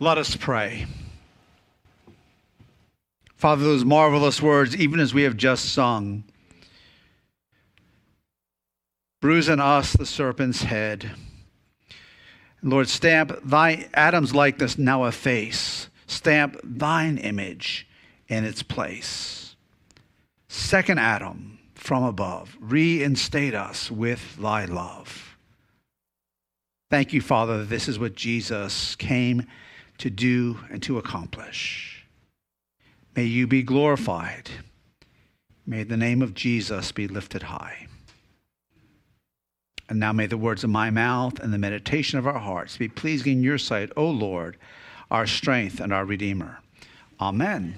[0.00, 0.86] Let us pray.
[3.34, 6.22] Father, those marvelous words, even as we have just sung,
[9.20, 11.10] bruise in us the serpent's head.
[12.62, 15.88] Lord, stamp thy Adam's likeness now efface.
[16.06, 17.86] Stamp thine image
[18.28, 19.56] in its place.
[20.48, 25.36] Second Adam from above, reinstate us with thy love.
[26.88, 29.44] Thank you, Father, this is what Jesus came
[29.98, 32.06] to do and to accomplish.
[33.14, 34.48] May you be glorified.
[35.66, 37.88] May the name of Jesus be lifted high.
[39.88, 42.88] And now may the words of my mouth and the meditation of our hearts be
[42.88, 44.56] pleasing in your sight, O Lord,
[45.10, 46.60] our strength and our Redeemer.
[47.20, 47.74] Amen.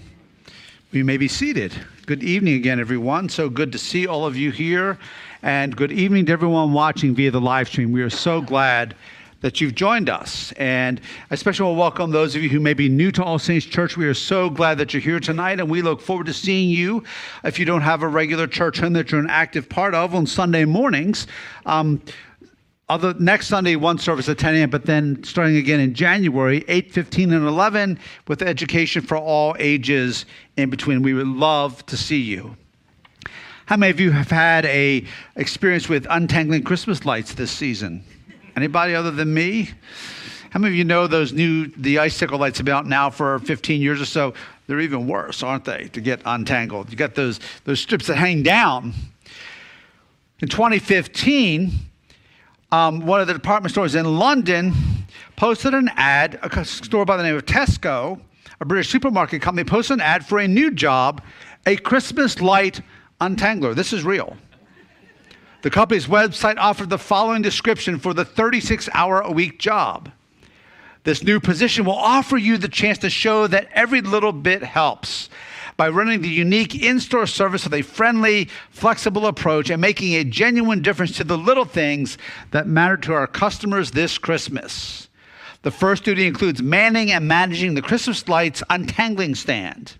[0.92, 1.72] We may be seated.
[2.06, 3.28] Good evening again, everyone.
[3.28, 4.98] So good to see all of you here.
[5.42, 7.92] And good evening to everyone watching via the live stream.
[7.92, 8.96] We are so glad
[9.40, 10.52] that you've joined us.
[10.52, 13.38] And I especially want to welcome those of you who may be new to All
[13.38, 13.96] Saints Church.
[13.96, 17.04] We are so glad that you're here tonight, and we look forward to seeing you.
[17.44, 20.26] If you don't have a regular church home that you're an active part of on
[20.26, 21.26] Sunday mornings,
[21.66, 22.02] um,
[22.88, 24.70] other next Sunday one service at 10 a.m.
[24.70, 30.26] But then starting again in January, 8, 15, and 11, with education for all ages
[30.56, 31.02] in between.
[31.02, 32.56] We would love to see you.
[33.66, 35.04] How many of you have had a
[35.36, 38.02] experience with untangling Christmas lights this season?
[38.60, 39.70] Anybody other than me?
[40.50, 43.38] How many of you know those new the icicle lights have been out now for
[43.38, 44.34] 15 years or so?
[44.66, 45.88] They're even worse, aren't they?
[45.94, 48.92] To get untangled, you got those those strips that hang down.
[50.40, 51.72] In 2015,
[52.70, 54.74] um, one of the department stores in London
[55.36, 56.38] posted an ad.
[56.42, 58.20] A store by the name of Tesco,
[58.60, 61.22] a British supermarket company, posted an ad for a new job,
[61.64, 62.82] a Christmas light
[63.22, 63.74] untangler.
[63.74, 64.36] This is real.
[65.62, 70.10] The company's website offered the following description for the 36 hour a week job.
[71.04, 75.28] This new position will offer you the chance to show that every little bit helps
[75.76, 80.24] by running the unique in store service with a friendly, flexible approach and making a
[80.24, 82.18] genuine difference to the little things
[82.50, 85.08] that matter to our customers this Christmas.
[85.62, 89.96] The first duty includes manning and managing the Christmas lights untangling stand.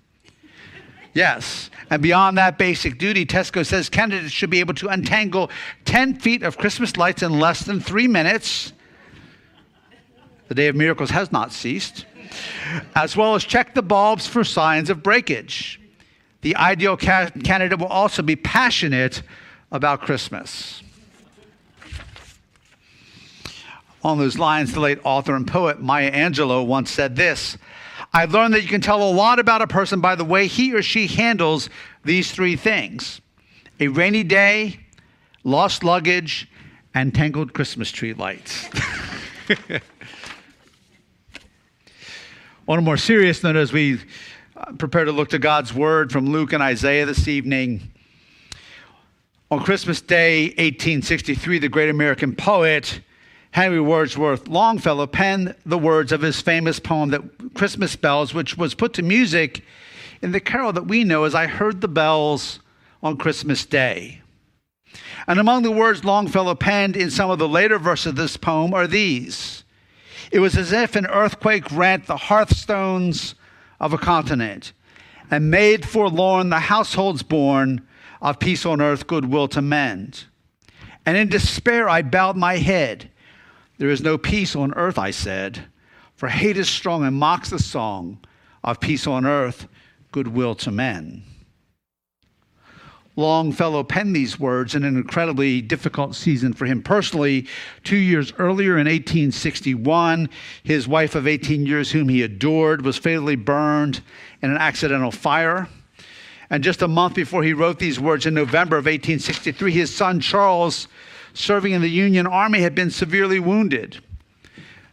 [1.12, 1.71] Yes.
[1.88, 5.50] And beyond that basic duty, Tesco says candidates should be able to untangle
[5.84, 8.72] 10 feet of Christmas lights in less than three minutes.
[10.48, 12.06] The day of miracles has not ceased.
[12.94, 15.81] As well as check the bulbs for signs of breakage.
[16.43, 19.22] The ideal ca- candidate will also be passionate
[19.72, 20.82] about Christmas.
[24.03, 27.59] On those lines, the late author and poet Maya Angelou once said this
[28.12, 30.75] I've learned that you can tell a lot about a person by the way he
[30.75, 31.71] or she handles
[32.04, 33.21] these three things
[33.78, 34.81] a rainy day,
[35.43, 36.48] lost luggage,
[36.93, 38.69] and tangled Christmas tree lights.
[42.69, 44.00] On a more serious note, as we
[44.56, 47.91] uh, prepare to look to God's word from Luke and Isaiah this evening,
[49.50, 53.00] on Christmas Day, 1863, the great American poet
[53.52, 58.74] Henry Wadsworth Longfellow penned the words of his famous poem, that Christmas Bells, which was
[58.74, 59.64] put to music
[60.22, 62.60] in the carol that we know as I Heard the Bells
[63.02, 64.20] on Christmas Day.
[65.26, 68.74] And among the words Longfellow penned in some of the later verses of this poem
[68.74, 69.64] are these
[70.30, 73.34] It was as if an earthquake rent the hearthstones
[73.80, 74.72] of a continent
[75.30, 77.86] and made forlorn the households born
[78.20, 80.24] of peace on earth, goodwill to mend.
[81.06, 83.09] And in despair I bowed my head
[83.80, 85.64] there is no peace on earth, I said,
[86.14, 88.18] for hate is strong and mocks the song
[88.62, 89.68] of peace on earth,
[90.12, 91.22] goodwill to men.
[93.16, 97.46] Longfellow penned these words in an incredibly difficult season for him personally.
[97.82, 100.28] Two years earlier, in 1861,
[100.62, 104.02] his wife of 18 years, whom he adored, was fatally burned
[104.42, 105.68] in an accidental fire.
[106.50, 110.20] And just a month before he wrote these words, in November of 1863, his son
[110.20, 110.86] Charles
[111.34, 114.02] serving in the Union Army had been severely wounded.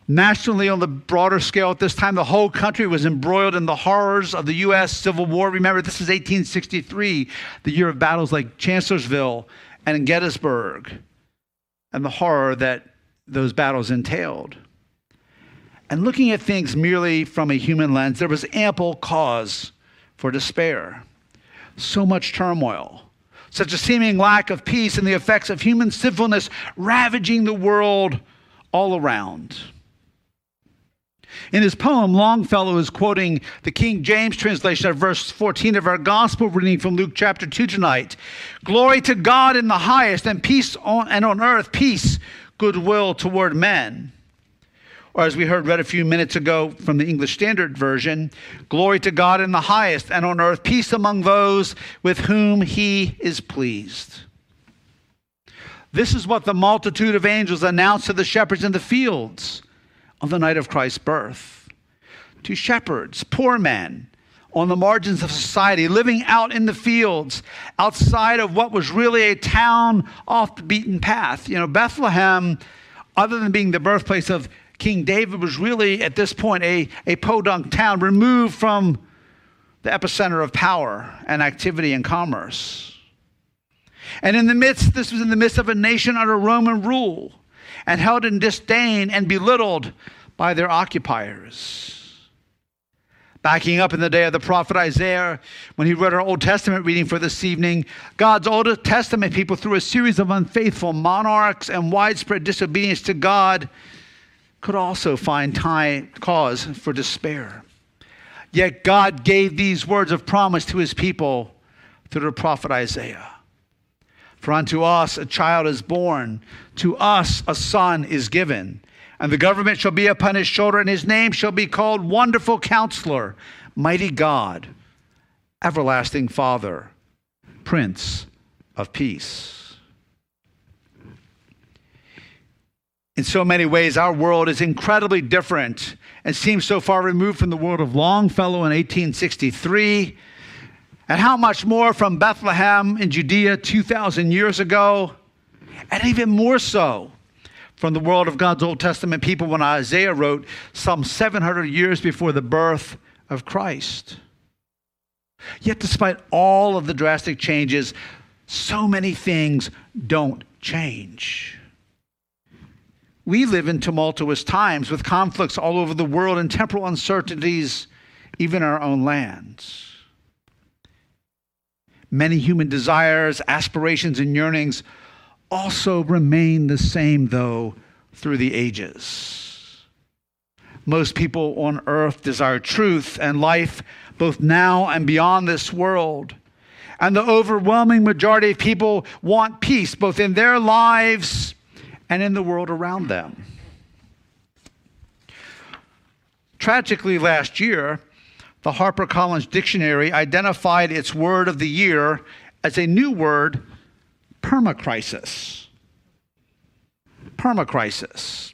[0.07, 3.75] Nationally, on the broader scale at this time, the whole country was embroiled in the
[3.75, 4.95] horrors of the U.S.
[4.95, 5.49] Civil War.
[5.49, 7.29] Remember, this is 1863,
[7.63, 9.49] the year of battles like Chancellorsville
[9.85, 10.99] and Gettysburg,
[11.91, 12.85] and the horror that
[13.27, 14.55] those battles entailed.
[15.89, 19.73] And looking at things merely from a human lens, there was ample cause
[20.15, 21.03] for despair.
[21.75, 23.06] So much turmoil
[23.49, 28.19] such a seeming lack of peace and the effects of human sinfulness ravaging the world
[28.71, 29.57] all around.
[31.51, 35.97] In his poem, Longfellow is quoting the King James translation of verse 14 of our
[35.97, 38.15] gospel reading from Luke chapter 2 tonight.
[38.63, 42.19] Glory to God in the highest, and peace on, and on earth, peace,
[42.57, 44.11] goodwill toward men.
[45.17, 48.29] Or as we heard read a few minutes ago from the English Standard Version,
[48.69, 51.73] glory to God in the highest, and on earth peace among those
[52.03, 54.19] with whom he is pleased.
[55.91, 59.63] This is what the multitude of angels announced to the shepherds in the fields
[60.21, 61.67] on the night of Christ's birth.
[62.43, 64.11] To shepherds, poor men,
[64.53, 67.41] on the margins of society, living out in the fields,
[67.79, 71.49] outside of what was really a town off the beaten path.
[71.49, 72.59] You know, Bethlehem,
[73.15, 77.15] other than being the birthplace of King David, was really at this point a, a
[77.15, 78.99] podunk town removed from
[79.83, 82.97] the epicenter of power and activity and commerce.
[84.21, 87.31] And in the midst, this was in the midst of a nation under Roman rule
[87.85, 89.91] and held in disdain and belittled
[90.35, 91.93] by their occupiers.
[93.41, 95.39] Backing up in the day of the prophet Isaiah,
[95.75, 97.85] when he read our Old Testament reading for this evening,
[98.17, 103.69] God's Old Testament people, through a series of unfaithful monarchs and widespread disobedience to God,
[104.61, 107.63] could also find time, cause for despair.
[108.51, 111.53] Yet God gave these words of promise to his people
[112.09, 113.33] through the prophet Isaiah.
[114.37, 116.41] For unto us a child is born,
[116.77, 118.81] to us a son is given,
[119.19, 122.59] and the government shall be upon his shoulder, and his name shall be called Wonderful
[122.59, 123.35] Counselor,
[123.75, 124.67] Mighty God,
[125.63, 126.91] Everlasting Father,
[127.63, 128.27] Prince
[128.75, 129.66] of Peace.
[133.17, 137.49] In so many ways, our world is incredibly different and seems so far removed from
[137.49, 140.15] the world of Longfellow in 1863
[141.09, 145.13] and how much more from Bethlehem in Judea 2,000 years ago,
[145.89, 147.11] and even more so
[147.75, 152.31] from the world of God's Old Testament people when Isaiah wrote some 700 years before
[152.31, 152.97] the birth
[153.31, 154.17] of Christ.
[155.61, 157.95] Yet, despite all of the drastic changes,
[158.45, 159.71] so many things
[160.05, 161.57] don't change.
[163.27, 167.87] We live in tumultuous times with conflicts all over the world and temporal uncertainties,
[168.39, 169.85] even in our own lands.
[172.09, 174.81] Many human desires, aspirations, and yearnings
[175.51, 177.75] also remain the same, though,
[178.13, 179.83] through the ages.
[180.85, 183.83] Most people on earth desire truth and life,
[184.17, 186.33] both now and beyond this world.
[186.97, 191.46] And the overwhelming majority of people want peace, both in their lives
[192.09, 193.45] and in the world around them.
[196.59, 197.99] Tragically, last year,
[198.63, 202.21] the HarperCollins Dictionary identified its word of the year
[202.63, 203.61] as a new word,
[204.41, 205.67] permacrisis.
[207.37, 208.53] Permacrisis.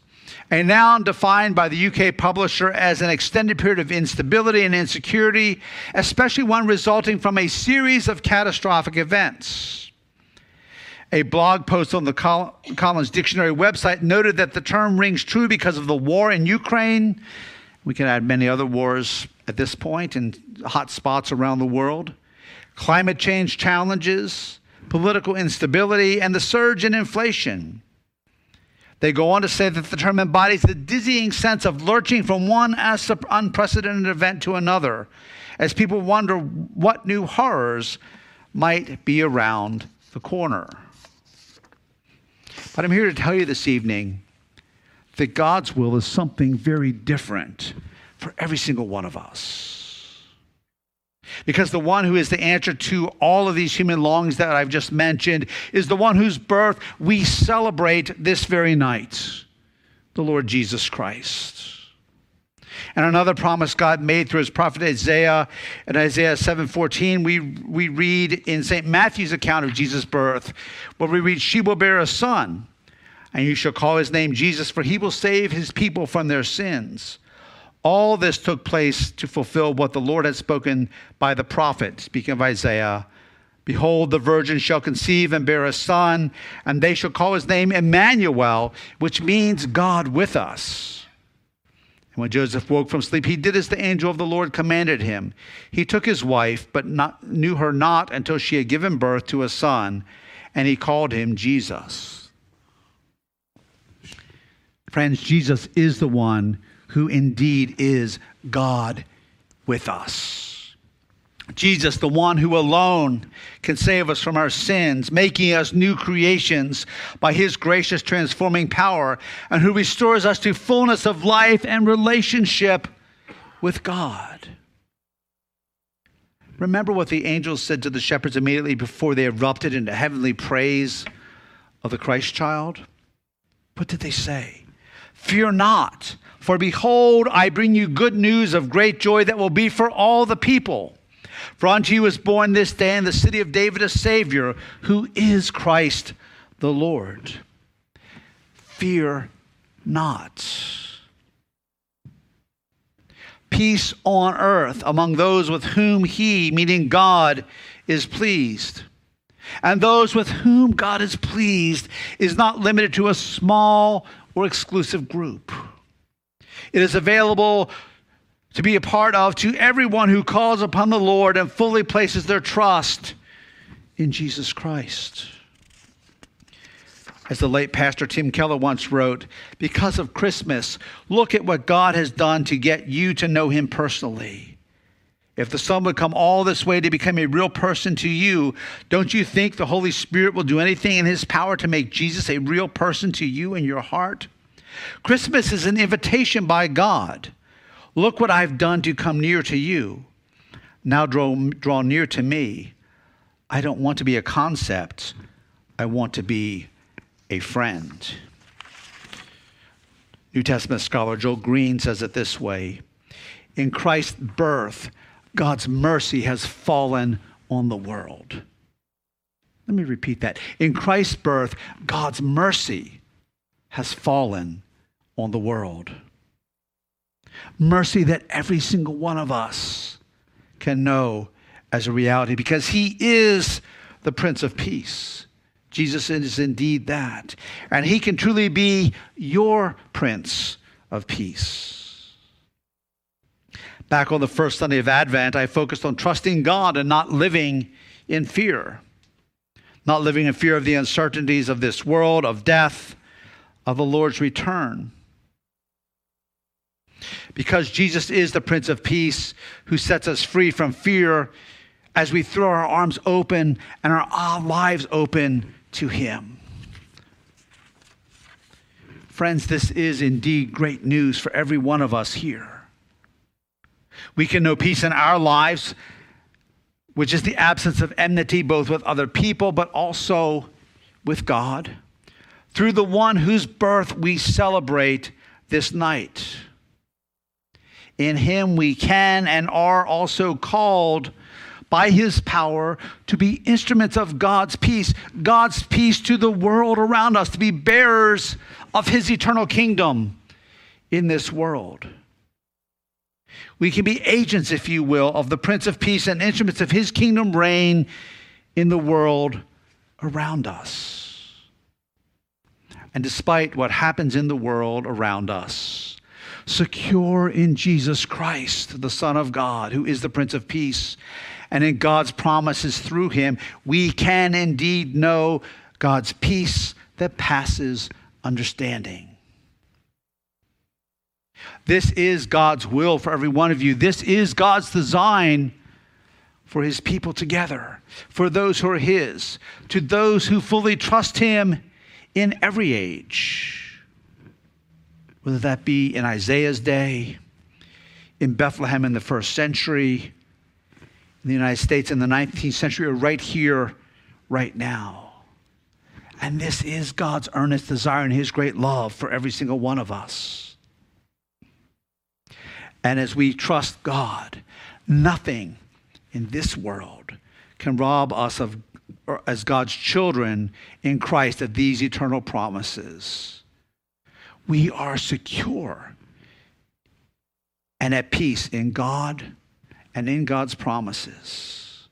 [0.52, 5.62] A noun defined by the UK publisher as an extended period of instability and insecurity,
[5.96, 9.92] especially one resulting from a series of catastrophic events.
[11.14, 15.78] A blog post on the Collins Dictionary website noted that the term rings true because
[15.78, 17.22] of the war in Ukraine.
[17.86, 20.34] We can add many other wars at this point in
[20.66, 22.14] hot spots around the world,
[22.76, 27.84] climate change challenges, political instability, and the surge in inflation.
[29.00, 32.48] They go on to say that the term embodies the dizzying sense of lurching from
[32.48, 35.08] one unprecedented event to another
[35.60, 38.00] as people wonder what new horrors
[38.52, 40.68] might be around the corner.
[42.76, 44.24] But I'm here to tell you this evening
[45.18, 47.74] that God's will is something very different
[48.18, 50.22] for every single one of us.
[51.46, 54.70] Because the one who is the answer to all of these human longings that I've
[54.70, 59.46] just mentioned is the one whose birth we celebrate this very night
[60.16, 61.83] the Lord Jesus Christ.
[62.96, 65.48] And another promise God made through his prophet Isaiah
[65.88, 68.86] in Isaiah 7:14, we, we read in St.
[68.86, 70.54] Matthew's account of Jesus' birth,
[70.98, 72.68] where we read, She will bear a son,
[73.34, 76.44] and you shall call his name Jesus, for he will save his people from their
[76.44, 77.18] sins.
[77.82, 82.32] All this took place to fulfill what the Lord had spoken by the prophet, speaking
[82.32, 83.08] of Isaiah.
[83.66, 86.32] Behold, the virgin shall conceive and bear a son,
[86.66, 91.03] and they shall call his name Emmanuel, which means God with us.
[92.14, 95.02] And when Joseph woke from sleep, he did as the angel of the Lord commanded
[95.02, 95.34] him.
[95.72, 99.44] He took his wife, but not, knew her not until she had given birth to
[99.44, 100.04] a son,
[100.54, 102.30] and he called him Jesus.
[104.92, 108.20] Friends, Jesus is the one who indeed is
[108.52, 109.06] God
[109.66, 110.33] with us.
[111.56, 113.30] Jesus, the one who alone
[113.62, 116.86] can save us from our sins, making us new creations
[117.20, 119.20] by his gracious transforming power,
[119.50, 122.88] and who restores us to fullness of life and relationship
[123.62, 124.50] with God.
[126.60, 131.06] Remember what the angels said to the shepherds immediately before they erupted into heavenly praise
[131.84, 132.80] of the Christ child?
[133.76, 134.66] What did they say?
[135.14, 139.70] Fear not, for behold, I bring you good news of great joy that will be
[139.70, 140.98] for all the people.
[141.58, 145.10] For unto you is born this day in the city of David a Savior, who
[145.16, 146.14] is Christ
[146.60, 147.34] the Lord.
[148.54, 149.30] Fear
[149.86, 150.46] not.
[153.50, 157.46] Peace on earth among those with whom He, meaning God,
[157.88, 158.84] is pleased.
[159.62, 165.08] And those with whom God is pleased is not limited to a small or exclusive
[165.08, 165.52] group.
[166.72, 167.70] It is available
[168.54, 172.26] to be a part of to everyone who calls upon the Lord and fully places
[172.26, 173.16] their trust
[173.98, 175.28] in Jesus Christ.
[177.30, 179.26] As the late Pastor Tim Keller once wrote,
[179.58, 180.78] because of Christmas,
[181.10, 184.58] look at what God has done to get you to know Him personally.
[185.36, 188.54] If the Son would come all this way to become a real person to you,
[188.90, 192.30] don't you think the Holy Spirit will do anything in His power to make Jesus
[192.30, 194.28] a real person to you in your heart?
[195.02, 197.32] Christmas is an invitation by God.
[197.96, 200.06] Look what I've done to come near to you.
[200.84, 202.74] Now draw, draw near to me.
[203.50, 205.14] I don't want to be a concept,
[205.78, 206.68] I want to be
[207.30, 208.14] a friend.
[210.34, 212.82] New Testament scholar Joel Green says it this way
[213.56, 214.90] In Christ's birth,
[215.36, 217.20] God's mercy has fallen
[217.50, 218.42] on the world.
[219.68, 220.40] Let me repeat that.
[220.60, 223.02] In Christ's birth, God's mercy
[223.70, 224.64] has fallen
[225.18, 225.92] on the world.
[227.60, 229.98] Mercy that every single one of us
[230.60, 231.30] can know
[231.72, 233.62] as a reality because He is
[234.04, 235.26] the Prince of Peace.
[235.72, 237.36] Jesus is indeed that.
[237.72, 240.58] And He can truly be your Prince
[240.92, 242.14] of Peace.
[243.90, 247.72] Back on the first Sunday of Advent, I focused on trusting God and not living
[248.08, 248.82] in fear.
[249.86, 252.96] Not living in fear of the uncertainties of this world, of death,
[253.66, 254.92] of the Lord's return.
[257.34, 259.34] Because Jesus is the Prince of Peace
[259.66, 261.32] who sets us free from fear
[261.96, 266.40] as we throw our arms open and our lives open to Him.
[269.08, 272.64] Friends, this is indeed great news for every one of us here.
[274.16, 275.76] We can know peace in our lives,
[276.96, 280.50] which is the absence of enmity both with other people, but also
[281.06, 281.78] with God,
[282.56, 285.12] through the one whose birth we celebrate
[285.50, 286.38] this night.
[287.98, 291.12] In him we can and are also called
[291.70, 297.18] by his power to be instruments of God's peace, God's peace to the world around
[297.18, 298.38] us, to be bearers
[298.74, 300.20] of his eternal kingdom
[300.92, 301.88] in this world.
[303.58, 306.70] We can be agents, if you will, of the Prince of Peace and instruments of
[306.70, 307.88] his kingdom reign
[308.56, 309.40] in the world
[310.02, 311.32] around us.
[312.94, 315.83] And despite what happens in the world around us,
[316.46, 320.98] secure in Jesus Christ, the Son of God, who is the Prince of Peace,
[321.52, 325.42] and in God's promises through him, we can indeed know
[325.80, 327.90] God's peace that passes
[328.24, 329.10] understanding.
[331.66, 333.76] This is God's will for every one of you.
[333.76, 335.54] This is God's design
[336.46, 341.64] for his people together, for those who are his, to those who fully trust him
[342.16, 343.63] in every age.
[345.24, 347.18] Whether that be in Isaiah's day,
[348.20, 350.14] in Bethlehem in the first century,
[351.24, 353.74] in the United States in the 19th century, or right here,
[354.30, 355.14] right now.
[356.22, 359.92] And this is God's earnest desire and his great love for every single one of
[359.92, 360.56] us.
[362.84, 364.44] And as we trust God,
[364.88, 365.58] nothing
[366.12, 367.18] in this world
[367.58, 368.58] can rob us of,
[369.26, 370.52] as God's children
[370.82, 373.43] in Christ, of these eternal promises.
[374.48, 375.96] We are secure
[377.80, 379.36] and at peace in God
[379.94, 381.88] and in God's promises.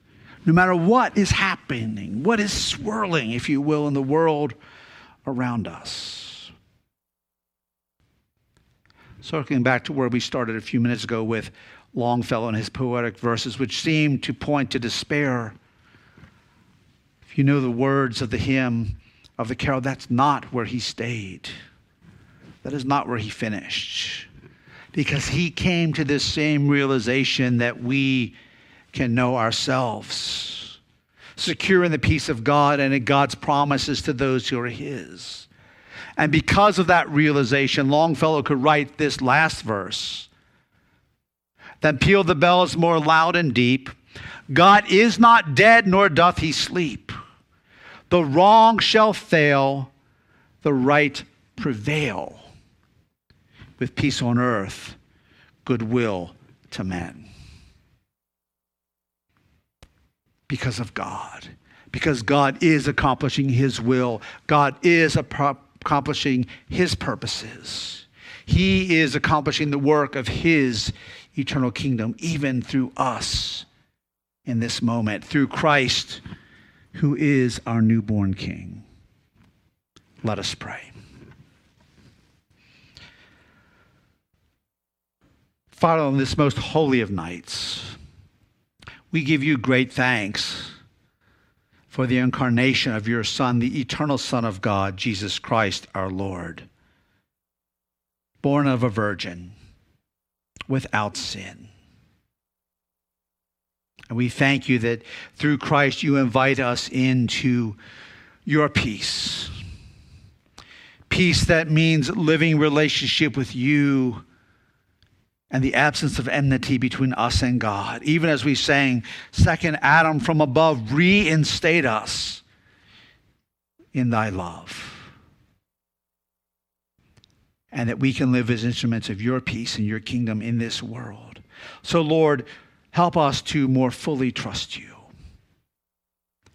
[0.45, 4.53] No matter what is happening, what is swirling, if you will, in the world
[5.27, 6.51] around us.
[9.21, 11.51] Circling back to where we started a few minutes ago with
[11.93, 15.53] Longfellow and his poetic verses, which seem to point to despair.
[17.21, 18.97] If you know the words of the hymn
[19.37, 21.49] of the carol, that's not where he stayed.
[22.63, 24.27] That is not where he finished.
[24.91, 28.35] Because he came to this same realization that we
[28.91, 30.79] can know ourselves,
[31.35, 35.47] secure in the peace of God and in God's promises to those who are his.
[36.17, 40.27] And because of that realization, Longfellow could write this last verse.
[41.79, 43.89] Then peal the bells more loud and deep.
[44.51, 47.11] God is not dead, nor doth he sleep.
[48.09, 49.91] The wrong shall fail,
[50.63, 51.23] the right
[51.55, 52.39] prevail.
[53.81, 54.95] With peace on earth,
[55.65, 56.35] goodwill
[56.69, 57.27] to men.
[60.47, 61.47] Because of God.
[61.91, 64.21] Because God is accomplishing His will.
[64.45, 68.05] God is accomplishing His purposes.
[68.45, 70.93] He is accomplishing the work of His
[71.35, 73.65] eternal kingdom, even through us
[74.45, 76.21] in this moment, through Christ,
[76.93, 78.83] who is our newborn King.
[80.23, 80.90] Let us pray.
[85.81, 87.95] Father, on this most holy of nights,
[89.11, 90.73] we give you great thanks
[91.87, 96.69] for the incarnation of your Son, the eternal Son of God, Jesus Christ our Lord,
[98.43, 99.53] born of a virgin,
[100.67, 101.67] without sin.
[104.07, 105.01] And we thank you that
[105.33, 107.75] through Christ you invite us into
[108.45, 109.49] your peace.
[111.09, 114.23] Peace that means living relationship with you
[115.51, 118.01] and the absence of enmity between us and God.
[118.03, 122.41] Even as we sang, second Adam from above, reinstate us
[123.93, 124.87] in thy love.
[127.71, 130.81] And that we can live as instruments of your peace and your kingdom in this
[130.81, 131.41] world.
[131.83, 132.45] So, Lord,
[132.91, 134.95] help us to more fully trust you.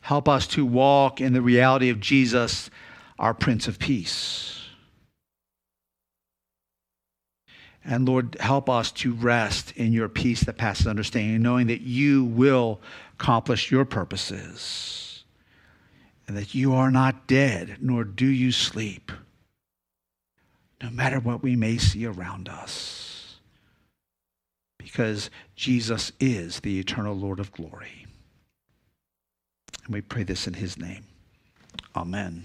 [0.01, 2.71] Help us to walk in the reality of Jesus,
[3.19, 4.66] our Prince of Peace.
[7.87, 12.25] And Lord, help us to rest in your peace that passes understanding, knowing that you
[12.25, 12.81] will
[13.15, 15.23] accomplish your purposes
[16.27, 19.13] and that you are not dead, nor do you sleep,
[20.83, 23.37] no matter what we may see around us.
[24.79, 28.07] Because Jesus is the eternal Lord of glory.
[29.85, 31.05] And we pray this in his name.
[31.95, 32.43] Amen.